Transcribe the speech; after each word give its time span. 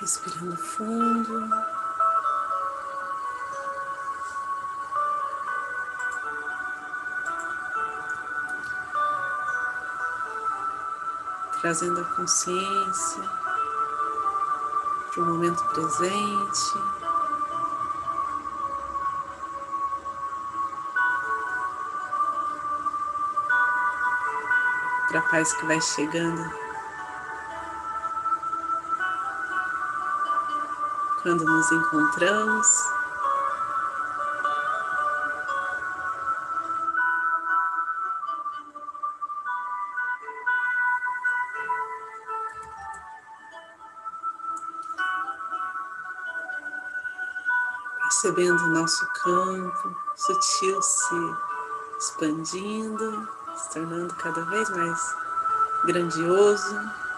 Respirando 0.00 0.56
fundo. 0.56 1.50
Trazendo 11.60 12.00
a 12.00 12.04
consciência 12.16 13.22
para 15.12 15.22
o 15.22 15.26
momento 15.26 15.62
presente. 15.66 16.72
Para 25.08 25.18
a 25.18 25.28
paz 25.28 25.52
que 25.52 25.66
vai 25.66 25.80
chegando 25.82 26.69
quando 31.22 31.44
nos 31.44 31.70
encontramos. 31.70 32.66
Percebendo 48.02 48.64
o 48.64 48.68
nosso 48.68 49.06
campo 49.22 49.96
sutil 50.14 50.82
se 50.82 51.14
expandindo, 51.98 53.28
se 53.56 53.70
tornando 53.72 54.14
cada 54.16 54.44
vez 54.46 54.68
mais 54.70 55.16
grandioso. 55.84 57.09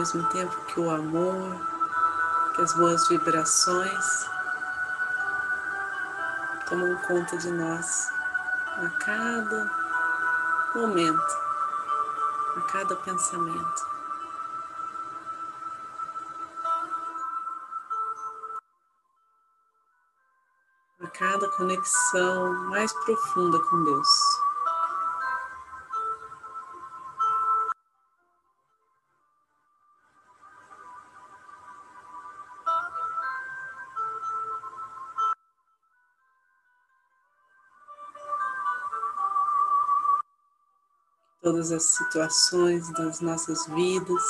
Mesmo 0.00 0.26
tempo 0.30 0.64
que 0.64 0.80
o 0.80 0.90
amor, 0.90 1.60
que 2.54 2.62
as 2.62 2.72
boas 2.72 3.06
vibrações 3.06 4.26
tomam 6.66 6.96
conta 7.06 7.36
de 7.36 7.50
nós 7.50 8.10
a 8.78 8.88
cada 9.04 9.70
momento, 10.74 11.36
a 12.56 12.60
cada 12.62 12.96
pensamento. 12.96 13.90
A 21.02 21.08
cada 21.08 21.46
conexão 21.50 22.54
mais 22.70 22.90
profunda 23.04 23.58
com 23.58 23.84
Deus. 23.84 24.29
Todas 41.40 41.72
as 41.72 41.84
situações 41.84 42.92
das 42.92 43.20
nossas 43.20 43.66
vidas, 43.66 44.22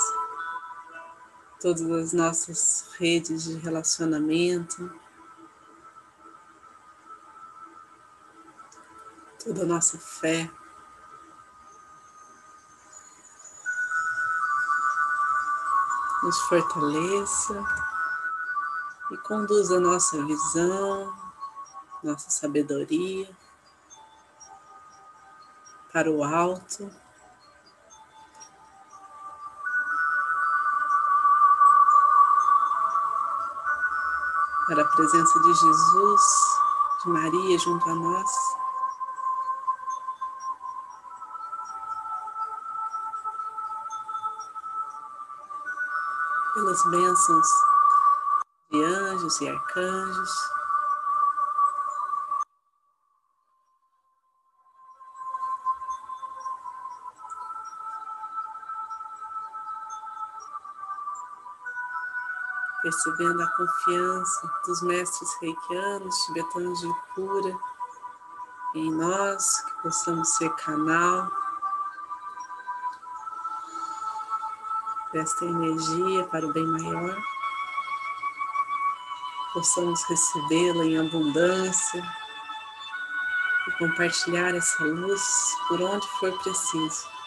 todas 1.61 1.91
as 1.91 2.13
nossas 2.13 2.89
redes 2.99 3.45
de 3.45 3.55
relacionamento, 3.59 4.93
toda 9.43 9.63
a 9.63 9.67
nossa 9.67 9.99
fé. 9.99 10.49
Nos 16.23 16.39
fortaleça 16.43 17.65
e 19.11 19.17
conduza 19.19 19.79
a 19.79 19.81
nossa 19.81 20.25
visão, 20.25 21.13
nossa 22.05 22.31
sabedoria 22.31 23.29
para 25.93 26.11
o 26.11 26.23
alto. 26.23 26.91
Para 34.67 34.83
a 34.83 34.89
presença 34.89 35.41
de 35.41 35.55
Jesus, 35.55 36.23
de 37.03 37.11
Maria 37.11 37.59
junto 37.59 37.91
a 37.91 37.95
nós. 37.95 38.31
Pelas 46.55 46.85
bênçãos 46.91 47.49
de 48.71 48.85
anjos 48.85 49.41
e 49.41 49.49
arcanjos. 49.49 50.60
Percebendo 62.91 63.41
a 63.41 63.47
confiança 63.53 64.53
dos 64.67 64.83
mestres 64.83 65.31
reikianos, 65.41 66.17
tibetanos 66.25 66.81
de 66.81 66.93
cura, 67.15 67.57
em 68.75 68.91
nós, 68.91 69.61
que 69.61 69.83
possamos 69.83 70.29
ser 70.37 70.51
canal 70.57 71.31
desta 75.13 75.45
energia 75.45 76.25
para 76.25 76.45
o 76.45 76.53
bem 76.53 76.67
maior, 76.67 77.17
possamos 79.55 80.03
recebê-la 80.09 80.85
em 80.85 80.99
abundância 80.99 82.03
e 83.69 83.73
compartilhar 83.79 84.53
essa 84.57 84.83
luz 84.83 85.23
por 85.69 85.81
onde 85.81 86.07
for 86.19 86.37
preciso. 86.43 87.20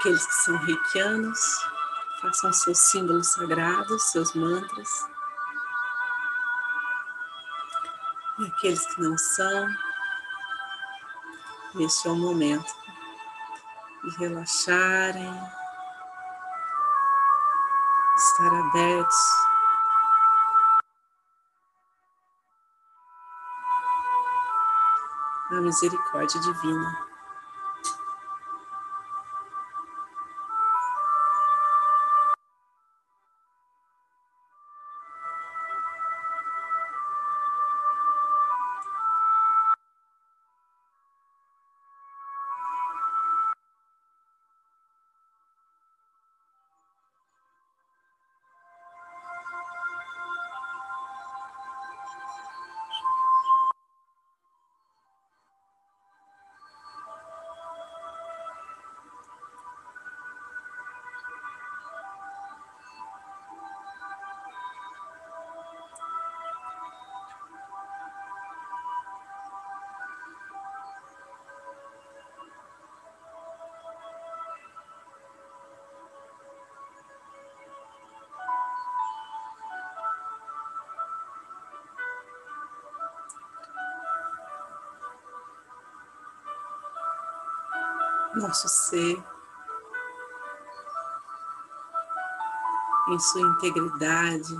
Aqueles 0.00 0.24
que 0.24 0.34
são 0.34 0.56
reikianos, 0.56 1.38
façam 2.22 2.50
seus 2.54 2.78
símbolos 2.78 3.26
sagrados, 3.34 4.02
seus 4.04 4.32
mantras. 4.32 4.88
E 8.38 8.46
aqueles 8.46 8.86
que 8.86 9.02
não 9.02 9.18
são, 9.18 9.68
este 11.80 12.08
é 12.08 12.10
o 12.10 12.16
momento 12.16 12.74
de 14.04 14.16
relaxarem, 14.16 15.50
estar 18.16 18.54
abertos 18.54 19.16
à 25.50 25.60
misericórdia 25.60 26.40
divina. 26.40 27.09
Nosso 88.34 88.68
ser 88.68 89.22
em 93.08 93.18
sua 93.18 93.40
integridade. 93.40 94.54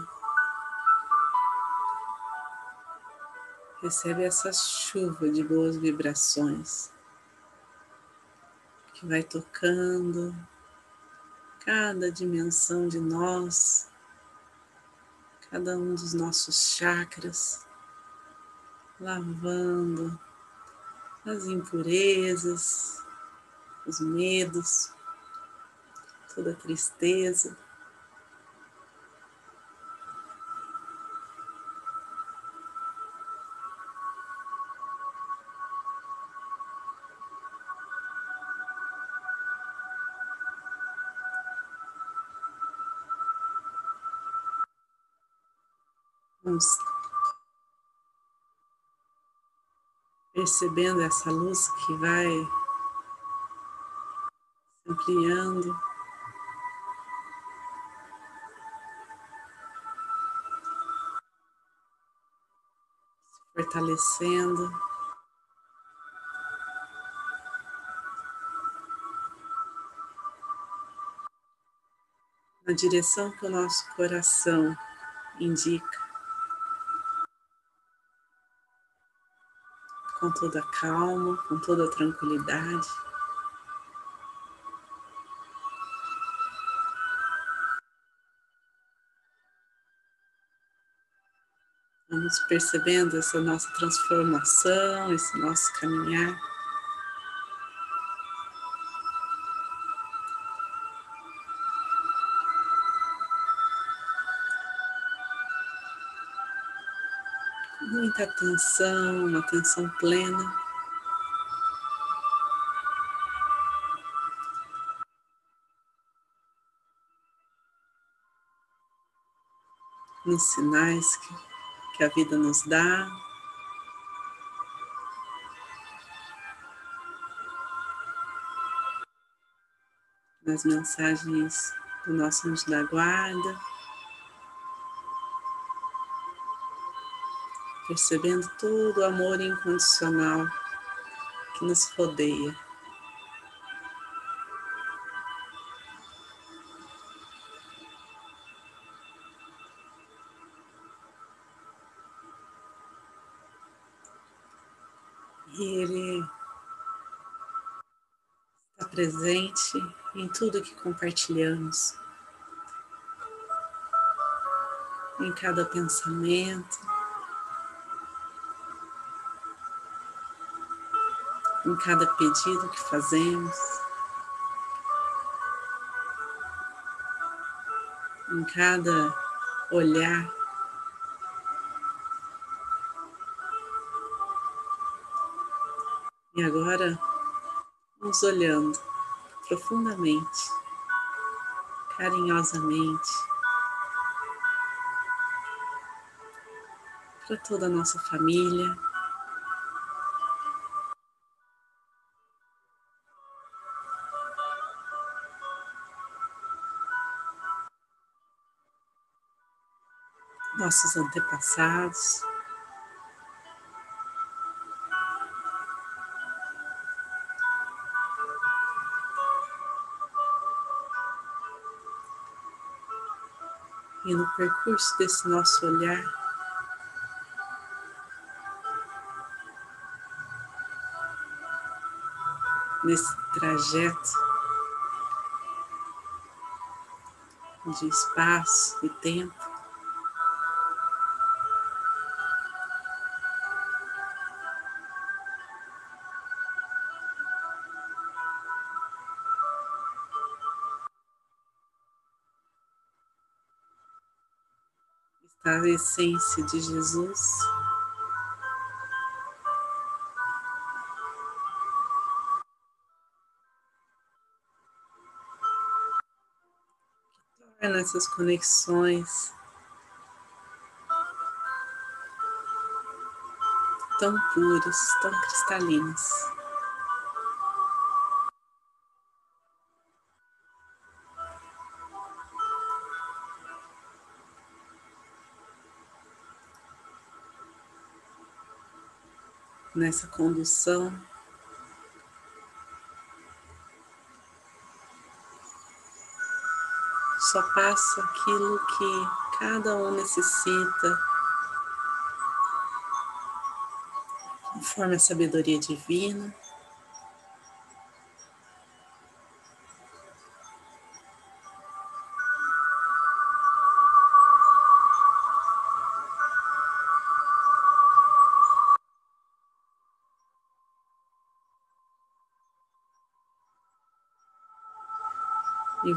Recebe 3.80 4.24
essa 4.24 4.52
chuva 4.52 5.30
de 5.30 5.42
boas 5.42 5.76
vibrações 5.76 6.92
que 8.92 9.06
vai 9.06 9.22
tocando 9.22 10.34
cada 11.64 12.10
dimensão 12.10 12.88
de 12.88 12.98
nós, 12.98 13.88
cada 15.50 15.78
um 15.78 15.94
dos 15.94 16.12
nossos 16.12 16.74
chakras, 16.76 17.66
lavando 18.98 20.20
as 21.24 21.44
impurezas, 21.44 23.02
os 23.86 24.00
medos, 24.00 24.92
toda 26.34 26.52
a 26.52 26.56
tristeza. 26.56 27.56
Vamos 46.42 46.66
percebendo 50.32 51.02
essa 51.02 51.30
luz 51.30 51.68
que 51.86 51.94
vai 51.94 52.59
ampliando. 55.00 55.80
Se 63.26 63.40
fortalecendo. 63.54 64.70
Na 72.66 72.74
direção 72.74 73.32
que 73.32 73.46
o 73.46 73.50
nosso 73.50 73.84
coração 73.96 74.76
indica. 75.40 76.10
com 80.20 80.30
toda 80.32 80.60
calma, 80.60 81.38
com 81.48 81.58
toda 81.58 81.90
tranquilidade. 81.90 82.86
Vamos 92.10 92.40
percebendo 92.48 93.16
essa 93.16 93.40
nossa 93.40 93.70
transformação, 93.74 95.12
esse 95.14 95.38
nosso 95.38 95.72
caminhar. 95.80 96.36
muita 107.90 108.24
atenção, 108.24 109.26
uma 109.26 109.40
atenção 109.40 109.88
plena. 109.98 110.54
Nos 120.24 120.42
sinais 120.52 121.16
que, 121.16 121.49
que 122.00 122.04
a 122.04 122.08
vida 122.08 122.38
nos 122.38 122.62
dá. 122.62 123.10
Nas 130.46 130.64
mensagens 130.64 131.74
do 132.06 132.14
nosso 132.14 132.48
anjo 132.48 132.70
da 132.70 132.84
guarda. 132.84 133.60
percebendo 137.86 138.48
todo 138.60 138.98
o 138.98 139.04
amor 139.04 139.40
incondicional 139.40 140.46
que 141.58 141.64
nos 141.64 141.90
rodeia. 141.96 142.69
Presente 159.60 159.94
em 160.14 160.28
tudo 160.28 160.62
que 160.62 160.74
compartilhamos, 160.76 161.94
em 165.20 165.32
cada 165.32 165.64
pensamento, 165.66 166.78
em 171.66 171.76
cada 171.76 172.06
pedido 172.06 172.68
que 172.70 172.80
fazemos, 172.80 173.56
em 178.32 178.44
cada 178.44 179.14
olhar. 179.70 180.30
E 186.36 186.44
agora, 186.44 186.98
nos 188.00 188.22
olhando 188.22 188.89
profundamente, 189.50 190.48
carinhosamente, 191.96 193.10
para 197.26 197.36
toda 197.38 197.66
a 197.66 197.68
nossa 197.68 197.98
família. 197.98 198.78
nossos 210.58 210.94
antepassados. 210.94 212.29
E 224.10 224.14
no 224.16 224.28
percurso 224.34 224.98
desse 224.98 225.28
nosso 225.28 225.64
olhar, 225.64 226.02
nesse 232.82 233.16
trajeto 233.34 234.12
de 237.66 237.86
espaço 237.86 238.84
e 238.84 238.88
tempo, 238.88 239.39
a 255.44 255.66
essência 255.66 256.44
de 256.44 256.60
Jesus. 256.60 257.38
Que 267.38 267.44
torna 267.60 267.80
essas 267.80 268.06
conexões 268.08 269.32
tão 273.98 274.14
puras, 274.34 274.76
tão 275.00 275.10
cristalinas. 275.10 276.39
Nessa 289.80 290.06
condução. 290.06 290.92
só 297.32 297.42
passa 297.54 298.02
aquilo 298.02 298.58
que 298.66 299.38
cada 299.38 299.76
um 299.76 299.92
necessita, 299.92 300.98
conforme 304.52 304.96
a 304.96 304.98
sabedoria 304.98 305.60
divina. 305.60 306.34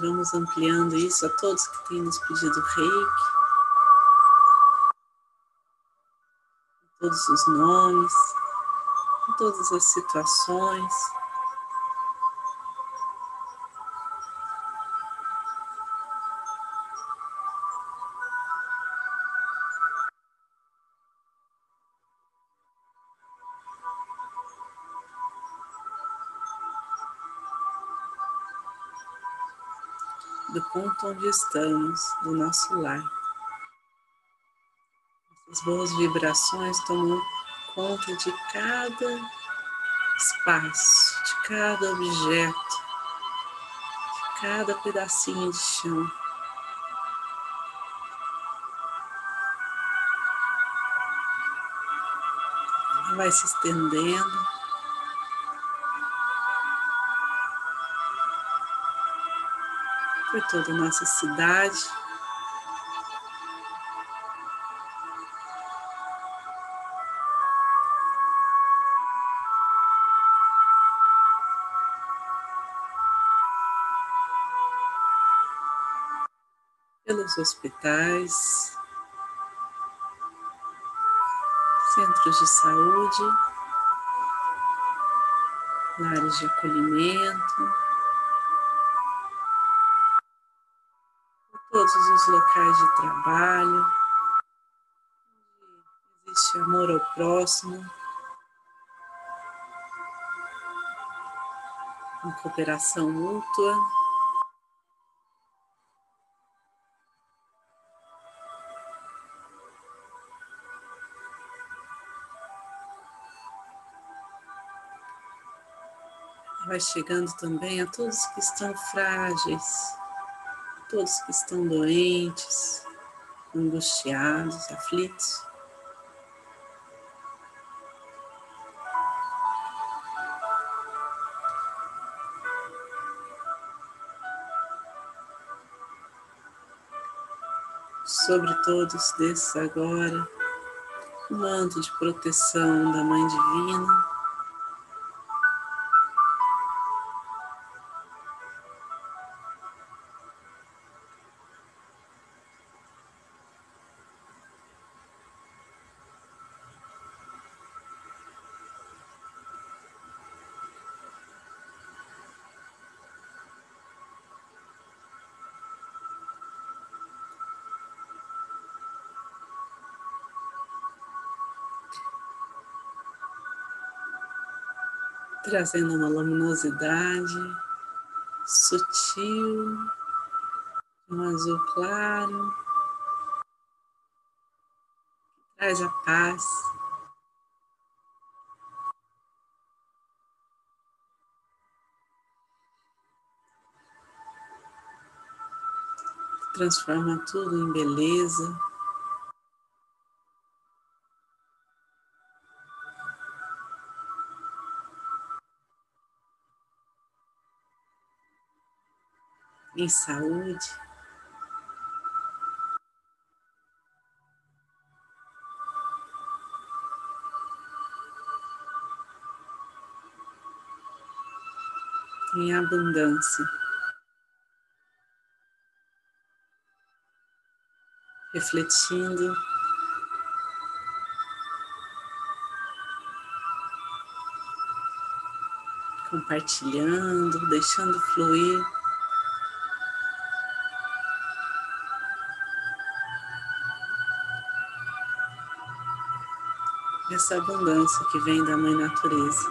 Vamos 0.04 0.34
ampliando 0.34 0.96
isso 0.96 1.26
a 1.26 1.30
todos 1.30 1.66
que 1.68 1.88
têm 1.88 2.02
nos 2.02 2.20
pedido 2.20 2.60
reiki. 2.60 3.24
Todos 7.00 7.30
os 7.30 7.48
nomes, 7.48 8.14
em 9.30 9.34
todas 9.38 9.72
as 9.72 9.84
situações. 9.86 10.94
Onde 31.02 31.28
estamos, 31.28 32.00
do 32.24 32.36
nosso 32.36 32.74
lar. 32.80 33.04
Essas 35.50 35.64
boas 35.66 35.96
vibrações 35.98 36.80
tomam 36.86 37.22
conta 37.74 38.16
de 38.16 38.32
cada 38.52 39.20
espaço, 40.18 41.24
de 41.24 41.48
cada 41.48 41.92
objeto, 41.92 42.76
de 44.14 44.42
cada 44.42 44.76
pedacinho 44.76 45.52
de 45.52 45.58
chão. 45.58 46.12
Vai 53.16 53.32
se 53.32 53.46
estendendo 53.46 54.53
por 60.34 60.42
toda 60.48 60.72
a 60.72 60.76
nossa 60.76 61.06
cidade. 61.06 61.78
Pelos 77.06 77.38
hospitais, 77.38 78.76
centros 81.94 82.40
de 82.40 82.48
saúde, 82.48 83.38
lares 86.00 86.40
de 86.40 86.46
acolhimento. 86.48 87.83
Todos 91.74 91.96
os 91.96 92.28
locais 92.28 92.78
de 92.78 92.96
trabalho, 92.96 93.84
onde 96.22 96.32
existe 96.32 96.58
amor 96.60 96.92
ao 96.92 97.00
próximo, 97.16 97.84
em 102.26 102.32
cooperação 102.44 103.10
mútua. 103.10 103.76
Vai 116.68 116.80
chegando 116.80 117.36
também 117.38 117.82
a 117.82 117.88
todos 117.88 118.28
que 118.28 118.40
estão 118.40 118.78
frágeis, 118.78 120.03
todos 120.90 121.22
que 121.22 121.32
estão 121.32 121.68
doentes, 121.68 122.86
angustiados, 123.56 124.72
aflitos. 124.72 125.46
Sobre 138.06 138.54
todos 138.64 139.14
desses 139.18 139.56
agora, 139.56 140.28
o 141.30 141.36
manto 141.36 141.82
de 141.82 141.92
proteção 141.98 142.92
da 142.92 143.04
Mãe 143.04 143.28
Divina. 143.28 144.13
Trazendo 175.44 175.96
uma 175.96 176.08
luminosidade 176.08 177.56
sutil, 178.46 179.78
um 181.10 181.24
azul 181.30 181.60
claro, 181.74 182.54
traz 185.58 185.82
a 185.82 185.90
paz. 185.90 186.44
Transforma 196.54 197.18
tudo 197.26 197.68
em 197.68 197.74
beleza. 197.74 198.73
Em 209.84 209.90
saúde. 209.90 210.80
Em 222.36 222.56
abundância. 222.56 223.46
Refletindo 228.34 229.36
compartilhando, 236.10 237.50
deixando 237.50 238.00
fluir. 238.00 238.83
Essa 247.24 247.38
abundância 247.38 248.06
que 248.08 248.20
vem 248.20 248.44
da 248.44 248.58
Mãe 248.58 248.76
Natureza. 248.76 249.50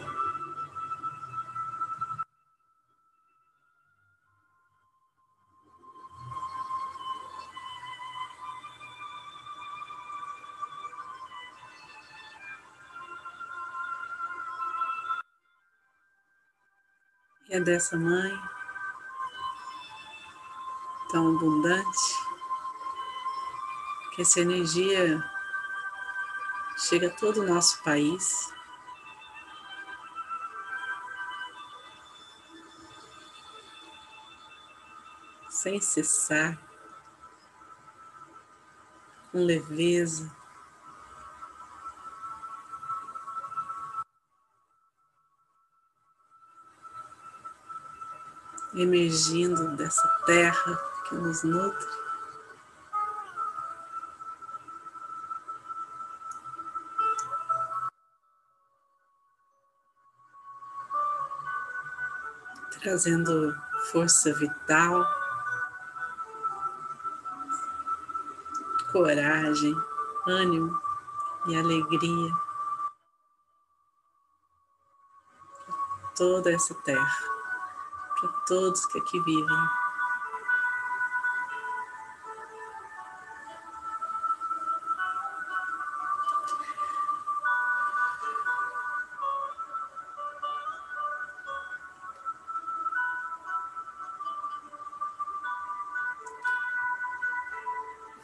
E 17.49 17.55
é 17.55 17.61
dessa 17.61 17.97
mãe 17.97 18.39
tão 21.11 21.37
abundante 21.37 22.15
que 24.15 24.21
essa 24.21 24.41
energia 24.41 25.32
chega 26.93 27.07
a 27.07 27.11
todo 27.11 27.41
o 27.41 27.47
nosso 27.47 27.83
país. 27.83 28.53
Sem 35.49 35.81
cessar, 35.81 36.59
com 39.31 39.43
leveza. 39.43 40.31
Emergindo 48.75 49.75
dessa 49.77 50.07
terra 50.27 50.77
que 51.09 51.15
nos 51.15 51.43
nutre. 51.43 52.12
Trazendo 62.83 63.57
força 63.93 64.35
vital, 64.35 65.07
coragem, 68.91 69.75
ânimo 70.27 70.81
e 71.47 71.57
alegria 71.57 72.33
para 75.65 76.09
toda 76.17 76.53
essa 76.53 76.75
terra, 76.83 77.19
para 78.21 78.29
todos 78.47 78.85
que 78.87 78.99
aqui 78.99 79.21
vivem. 79.21 79.82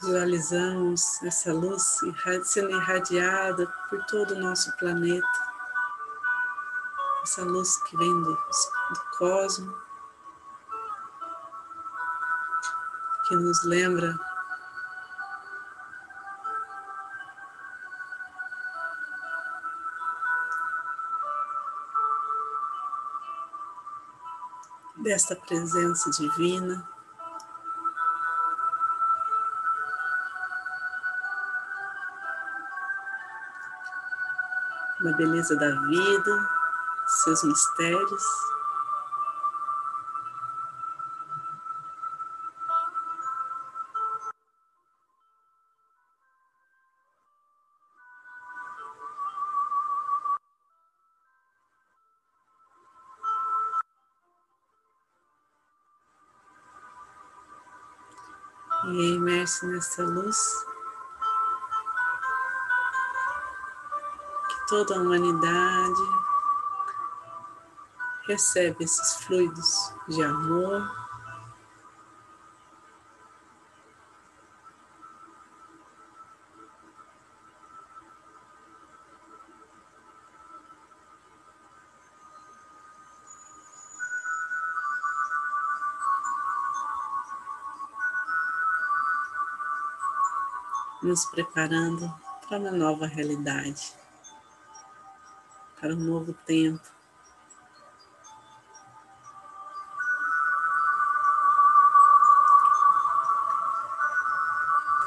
Visualizamos 0.08 1.22
essa 1.22 1.52
luz 1.52 2.00
sendo 2.44 2.70
irradiada 2.70 3.66
por 3.90 4.02
todo 4.06 4.32
o 4.32 4.38
nosso 4.38 4.74
planeta, 4.78 5.26
essa 7.22 7.44
luz 7.44 7.76
que 7.84 7.94
vem 7.94 8.22
do, 8.22 8.32
do 8.32 9.18
cosmos, 9.18 9.76
que 13.28 13.36
nos 13.36 13.62
lembra 13.64 14.18
desta 24.96 25.36
presença 25.36 26.10
divina. 26.10 26.97
Uma 35.00 35.12
beleza 35.12 35.54
da 35.56 35.70
vida, 35.86 36.48
seus 37.06 37.44
mistérios. 37.44 38.24
E 58.90 59.14
imerso 59.14 59.66
nessa 59.66 60.02
luz, 60.02 60.66
toda 64.68 64.96
a 64.96 65.00
humanidade 65.00 66.02
recebe 68.26 68.84
esses 68.84 69.14
fluidos 69.24 69.94
de 70.06 70.22
amor. 70.22 70.86
Nos 91.02 91.24
preparando 91.24 92.12
para 92.46 92.58
uma 92.58 92.70
nova 92.70 93.06
realidade 93.06 93.97
para 95.80 95.94
um 95.94 96.00
novo 96.00 96.32
tempo. 96.46 96.82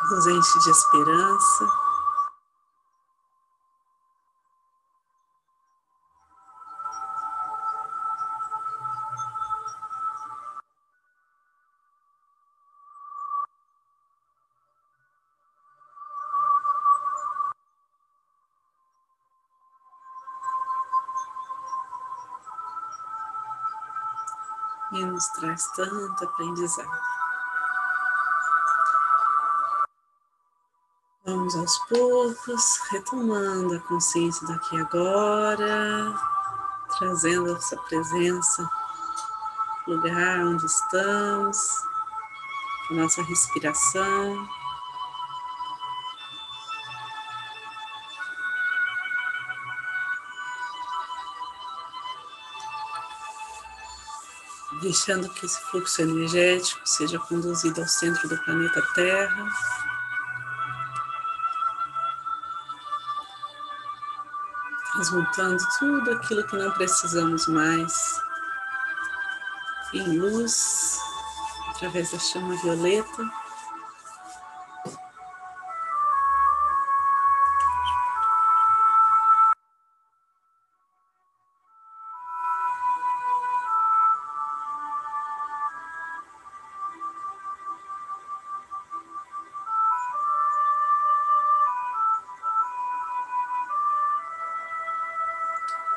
Nos 0.10 0.28
enche 0.28 0.60
de 0.60 0.70
esperança. 0.70 1.81
E 24.92 25.06
nos 25.06 25.28
traz 25.30 25.68
tanto 25.76 26.24
aprendizado. 26.24 26.90
Vamos 31.26 31.56
aos 31.56 31.78
poucos, 31.88 32.78
retomando 32.92 33.76
a 33.76 33.80
consciência 33.82 34.48
daqui 34.48 34.80
agora, 34.80 36.16
trazendo 36.98 37.56
essa 37.56 37.78
presença 37.78 38.70
lugar 39.88 40.40
onde 40.40 40.66
estamos, 40.66 41.58
nossa 42.92 43.24
respiração. 43.24 44.48
Deixando 54.80 55.30
que 55.30 55.46
esse 55.46 55.60
fluxo 55.70 56.02
energético 56.02 56.80
seja 56.86 57.20
conduzido 57.20 57.82
ao 57.82 57.88
centro 57.88 58.28
do 58.30 58.38
planeta 58.44 58.82
Terra. 58.94 59.46
Transmutando 64.94 65.58
tudo 65.80 66.12
aquilo 66.12 66.46
que 66.46 66.56
não 66.56 66.72
precisamos 66.72 67.48
mais 67.48 68.22
em 69.94 70.18
luz, 70.18 71.00
através 71.70 72.12
da 72.12 72.20
chama 72.20 72.56
violeta. 72.62 73.41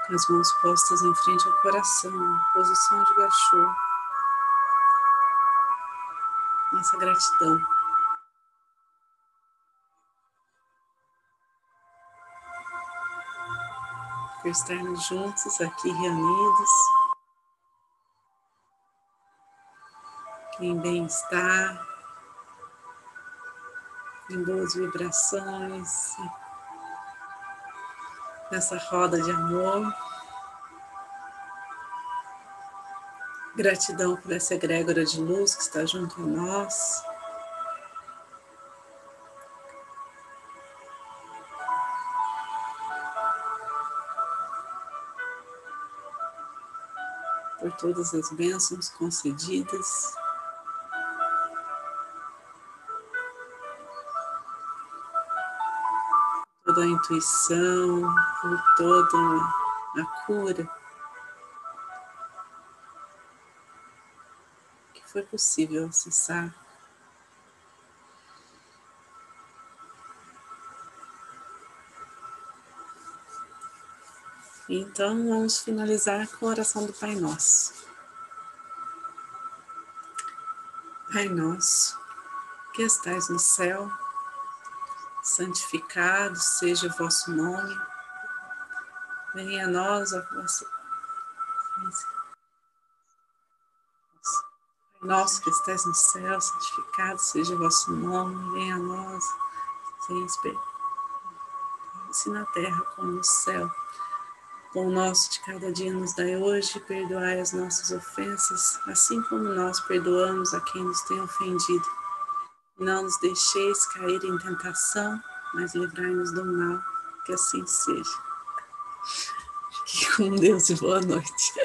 Com 0.06 0.14
as 0.14 0.28
mãos 0.28 0.52
postas 0.60 1.02
em 1.02 1.14
frente 1.14 1.46
ao 1.46 1.54
coração, 1.62 2.40
posição 2.52 3.04
de 3.04 3.14
gachô. 3.14 3.74
Nossa 6.72 6.96
gratidão. 6.98 7.60
Por 14.42 14.50
estarmos 14.50 15.06
juntos 15.06 15.60
aqui 15.60 15.90
reunidos. 15.90 16.70
em 20.60 20.78
bem-estar, 20.78 21.84
em 24.30 24.44
boas 24.44 24.74
vibrações, 24.74 26.16
nessa 28.54 28.78
roda 28.78 29.20
de 29.20 29.30
amor. 29.32 29.92
Gratidão 33.56 34.16
por 34.16 34.30
essa 34.30 34.54
egrégora 34.54 35.04
de 35.04 35.20
luz 35.20 35.56
que 35.56 35.62
está 35.62 35.84
junto 35.84 36.22
a 36.22 36.24
nós. 36.24 37.02
Por 47.58 47.72
todas 47.72 48.14
as 48.14 48.30
bênçãos 48.30 48.88
concedidas. 48.90 50.23
Toda 56.74 56.86
a 56.86 56.90
intuição, 56.90 58.02
por 58.42 58.74
toda 58.76 59.16
a 59.96 60.04
cura. 60.26 60.68
foi 65.06 65.22
possível 65.22 65.86
acessar. 65.86 66.52
Então, 74.68 75.28
vamos 75.28 75.60
finalizar 75.60 76.26
com 76.26 76.46
a 76.46 76.50
oração 76.50 76.84
do 76.84 76.92
Pai 76.92 77.14
Nosso. 77.14 77.86
Pai 81.12 81.28
Nosso, 81.28 81.96
que 82.72 82.82
estais 82.82 83.28
no 83.28 83.38
céu, 83.38 83.88
santificado 85.24 86.36
seja 86.36 86.86
o 86.86 86.92
vosso 86.92 87.32
nome, 87.32 87.80
venha 89.34 89.64
a 89.64 89.68
nós 89.68 90.12
a 90.12 90.20
vossa 90.20 90.66
Nosso 95.02 95.42
que 95.42 95.50
estás 95.50 95.84
no 95.84 95.94
céu, 95.94 96.40
santificado 96.40 97.18
seja 97.18 97.54
o 97.54 97.58
vosso 97.58 97.92
nome, 97.92 98.52
venha 98.52 98.76
a 98.76 98.78
nós, 98.78 99.24
sem 100.06 100.26
se 102.12 102.30
na 102.30 102.46
terra 102.46 102.80
como 102.96 103.12
no 103.12 103.24
céu. 103.24 103.70
O 104.74 104.90
nosso 104.90 105.30
de 105.30 105.40
cada 105.40 105.70
dia 105.72 105.92
nos 105.92 106.14
dai 106.14 106.36
hoje, 106.36 106.80
perdoai 106.80 107.38
as 107.38 107.52
nossas 107.52 107.90
ofensas, 107.90 108.80
assim 108.86 109.20
como 109.22 109.44
nós 109.44 109.78
perdoamos 109.80 110.54
a 110.54 110.60
quem 110.60 110.82
nos 110.82 111.02
tem 111.02 111.20
ofendido. 111.20 112.03
Não 112.78 113.04
nos 113.04 113.16
deixeis 113.20 113.86
cair 113.86 114.24
em 114.24 114.36
tentação, 114.36 115.22
mas 115.54 115.74
livrai-nos 115.76 116.32
do 116.32 116.44
mal, 116.44 116.82
que 117.24 117.32
assim 117.32 117.64
seja. 117.66 118.18
Fique 119.86 120.16
com 120.16 120.34
Deus 120.34 120.70
e 120.70 120.74
boa 120.74 121.00
noite. 121.00 121.63